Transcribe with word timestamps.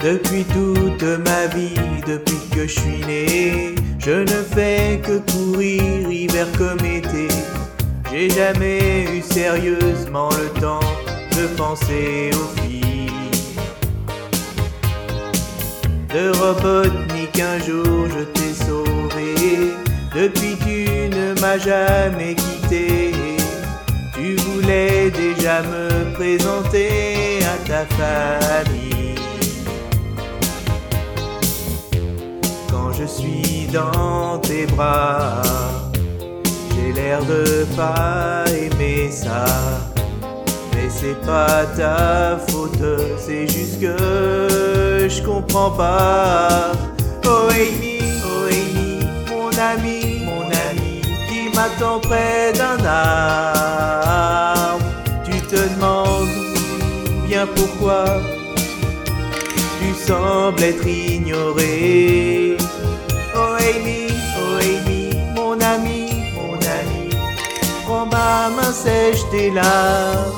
Depuis 0.00 0.44
toute 0.44 1.02
ma 1.02 1.46
vie, 1.48 1.74
depuis 2.06 2.38
que 2.54 2.68
je 2.68 2.80
suis 2.80 3.04
né, 3.04 3.74
je 3.98 4.12
ne 4.12 4.42
fais 4.54 5.00
que 5.02 5.18
courir 5.32 5.82
hiver 6.08 6.46
comme 6.56 6.84
été. 6.86 7.26
J'ai 8.10 8.30
jamais 8.30 9.06
eu 9.12 9.22
sérieusement 9.22 10.28
le 10.30 10.60
temps 10.60 10.88
de 11.36 11.48
penser 11.56 12.30
aux 12.32 12.60
filles. 12.60 13.10
De 16.14 16.30
Robotnik 16.38 17.40
un 17.40 17.58
jour 17.58 18.06
je 18.08 18.24
t'ai 18.24 18.54
sauvé, 18.54 19.74
depuis 20.14 20.56
tu 20.62 21.08
ne 21.10 21.40
m'as 21.40 21.58
jamais 21.58 22.36
quitté. 22.36 23.10
Tu 24.14 24.36
voulais 24.36 25.10
déjà 25.10 25.62
me 25.62 26.14
présenter 26.14 27.40
à 27.42 27.68
ta 27.68 27.84
famille. 27.96 28.97
Je 32.98 33.06
suis 33.06 33.66
dans 33.72 34.38
tes 34.38 34.66
bras, 34.66 35.42
j'ai 36.74 36.92
l'air 36.92 37.24
de 37.24 37.64
pas 37.76 38.44
aimer 38.50 39.08
ça. 39.10 39.46
Mais 40.74 40.88
c'est 40.88 41.20
pas 41.24 41.64
ta 41.76 42.38
faute, 42.48 42.82
c'est 43.18 43.46
juste 43.46 43.80
que 43.80 45.06
je 45.08 45.22
comprends 45.22 45.70
pas. 45.70 46.72
Oh 47.24 47.48
Amy, 47.50 48.00
oh 48.24 48.48
Amy, 48.48 49.06
mon 49.30 49.50
ami, 49.72 50.24
mon 50.24 50.42
ami, 50.42 51.02
qui 51.28 51.48
m'attend 51.54 52.00
près 52.00 52.52
d'un 52.52 52.84
arbre. 52.84 54.84
Tu 55.24 55.40
te 55.42 55.56
demandes 55.56 56.28
bien 57.28 57.46
pourquoi 57.54 58.04
tu 60.08 60.14
sembles 60.14 60.62
être 60.62 60.86
ignoré. 60.86 62.56
Oh 63.34 63.56
Amy, 63.60 64.08
oh 64.38 64.58
Amy, 64.60 65.10
mon 65.34 65.52
ami, 65.60 66.32
mon 66.34 66.54
ami, 66.54 67.10
prends 67.84 68.06
ma 68.06 68.48
main, 68.56 68.72
sèche 68.72 69.28
tes 69.30 69.50
larmes. 69.50 70.32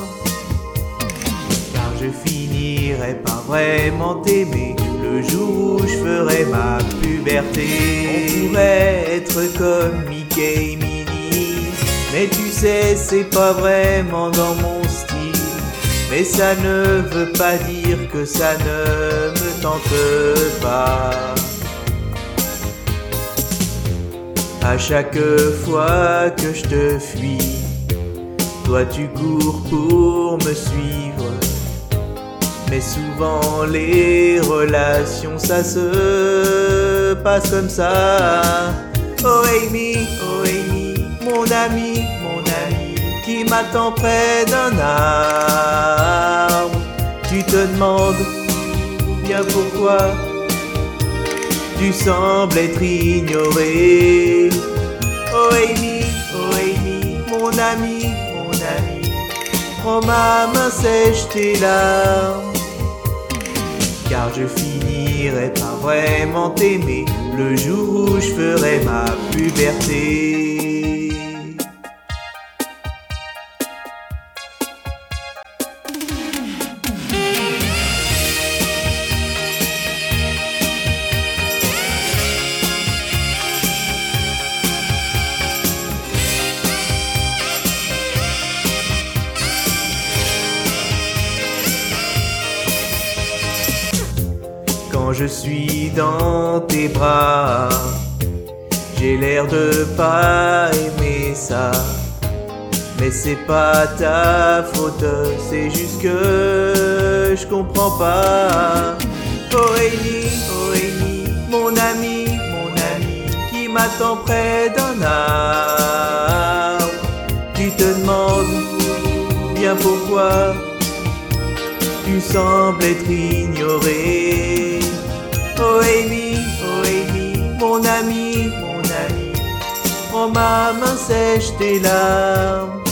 Car 1.73 1.93
je 2.01 2.09
finirai 2.09 3.15
par 3.25 3.43
vraiment 3.43 4.17
t'aimer 4.17 4.75
le 5.03 5.23
jour 5.23 5.77
où 5.77 5.87
je 5.87 5.97
ferai 6.05 6.45
ma 6.47 6.79
puberté. 7.01 7.69
On 8.09 8.49
pourrait 8.49 9.05
être 9.19 9.57
comme 9.57 10.09
Mickey 10.09 10.73
et 10.73 10.77
Minnie, 10.77 11.71
mais 12.13 12.27
tu 12.27 12.51
sais, 12.51 12.97
c'est 12.97 13.31
pas 13.31 13.53
vraiment 13.53 14.31
dans 14.31 14.55
mon. 14.57 14.80
Mais 16.11 16.25
ça 16.25 16.57
ne 16.57 17.03
veut 17.09 17.33
pas 17.39 17.57
dire 17.57 17.99
que 18.13 18.25
ça 18.25 18.55
ne 18.59 19.31
me 19.31 19.63
tente 19.63 20.61
pas. 20.61 21.11
À 24.63 24.77
chaque 24.77 25.19
fois 25.65 26.31
que 26.31 26.53
je 26.53 26.63
te 26.63 26.99
fuis, 26.99 27.63
toi 28.65 28.85
tu 28.85 29.09
cours 29.09 29.63
pour 29.71 30.39
me 30.39 30.53
suivre? 30.53 31.31
Mais 32.71 32.81
souvent 32.81 33.65
les 33.65 34.41
relations 34.41 35.39
ça 35.39 35.63
se 35.63 37.15
passe 37.23 37.51
comme 37.51 37.69
ça. 37.69 38.43
Oh 39.25 39.43
Amy, 39.63 39.97
oh 40.23 40.43
Amy, 40.45 40.95
mon 41.23 41.45
ami, 41.51 42.05
mon 42.23 42.50
qui 43.31 43.45
m'attend 43.45 43.93
près 43.93 44.45
d'un 44.47 44.77
arbre. 44.79 46.79
Tu 47.29 47.45
te 47.45 47.67
demandes 47.73 48.25
bien 49.25 49.43
pourquoi 49.53 49.99
tu 51.79 51.93
sembles 51.93 52.59
être 52.59 52.83
ignoré. 52.83 54.51
Oh 55.33 55.51
Amy, 55.53 56.01
oh 56.35 56.55
Amy, 56.67 57.19
mon 57.31 57.53
ami, 57.73 58.01
mon 58.35 58.59
ami, 58.77 59.03
prends 59.81 60.05
ma 60.05 60.49
main, 60.53 60.71
sèche 60.71 61.29
tes 61.33 61.55
larmes. 61.61 62.53
Car 64.09 64.29
je 64.35 64.47
finirai 64.47 65.53
par 65.61 65.77
vraiment 65.77 66.51
t'aimer 66.51 67.05
le 67.39 67.57
jour 67.57 68.11
où 68.11 68.21
je 68.21 68.31
ferai 68.39 68.81
ma 68.85 69.05
puberté. 69.31 70.40
Quand 94.93 95.13
je 95.13 95.27
suis 95.27 95.91
dans 95.95 96.61
tes 96.61 96.89
bras, 96.89 97.69
j'ai 98.99 99.17
l'air 99.17 99.47
de 99.47 99.85
pas 99.97 100.71
aimer 100.73 101.35
ça. 101.35 101.71
Mais 102.99 103.11
c'est 103.11 103.47
pas 103.47 103.87
ta 103.87 104.63
faute, 104.73 105.05
c'est 105.49 105.71
juste 105.71 106.03
que 106.03 107.35
je 107.35 107.47
comprends 107.47 107.97
pas. 107.99 108.97
Oh 109.53 109.75
Amy, 109.77 111.25
mon 111.51 111.69
ami, 111.69 112.27
mon 112.53 112.71
ami, 112.95 113.23
qui 113.51 113.69
m'attend 113.69 114.17
près 114.25 114.71
d'un 114.71 115.01
arbre. 115.03 116.87
Tu 117.55 117.71
te 117.71 117.85
demandes 118.01 118.47
bien 119.55 119.77
pourquoi 119.77 120.55
tu 122.05 122.21
sembles 122.21 122.85
être 122.85 123.11
ignoré. 123.11 124.80
Oh 125.63 125.83
Amy, 125.83 126.37
oh 126.65 126.83
Amy, 126.85 127.39
mon 127.59 127.85
ami, 127.85 128.49
mon 128.61 128.83
ami, 129.05 129.33
prends 130.11 130.31
ma 130.31 130.73
main, 130.73 130.97
sèche 130.97 131.57
tes 131.59 131.79
larmes. 131.81 132.83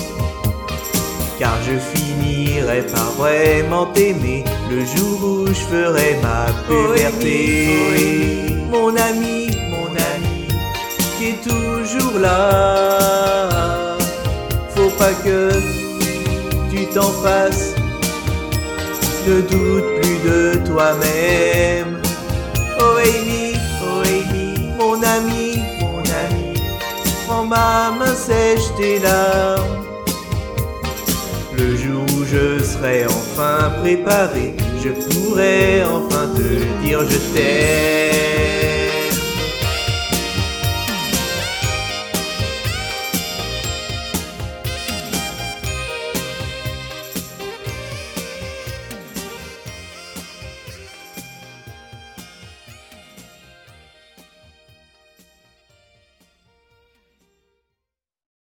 Car 1.38 1.56
je 1.66 1.78
finirai 1.78 2.82
par 2.92 3.10
vraiment 3.12 3.86
t'aimer 3.86 4.44
le 4.70 4.84
jour 4.84 5.18
où 5.22 5.46
je 5.46 5.64
ferai 5.72 6.18
ma 6.22 6.46
puberté. 6.66 7.68
Mon 8.70 8.94
ami, 8.96 9.50
mon 9.70 9.90
ami, 10.12 10.48
qui 11.16 11.28
est 11.30 11.42
toujours 11.42 12.18
là. 12.20 13.96
Faut 14.74 14.90
pas 14.98 15.14
que 15.24 15.50
tu 16.70 16.86
t'en 16.94 17.10
fasses 17.22 17.74
ne 19.28 19.40
doute 19.42 19.84
plus 20.00 20.18
de 20.30 20.66
toi-même. 20.66 22.07
Oh 22.80 22.98
Amy, 22.98 23.54
oh 23.82 24.02
Amy, 24.04 24.54
mon 24.78 25.02
ami, 25.02 25.62
mon 25.80 25.98
ami, 25.98 26.60
prends 27.26 27.44
ma 27.44 27.90
main, 27.98 28.14
sèche 28.14 28.74
tes 28.76 28.98
larmes. 29.00 29.84
Le 31.56 31.76
jour 31.76 32.04
où 32.16 32.24
je 32.24 32.62
serai 32.62 33.04
enfin 33.06 33.70
préparé, 33.80 34.54
je 34.82 34.90
pourrai 34.90 35.82
enfin 35.84 36.28
te 36.36 36.82
dire 36.82 37.00
je 37.08 37.18
t'aime. 37.34 38.77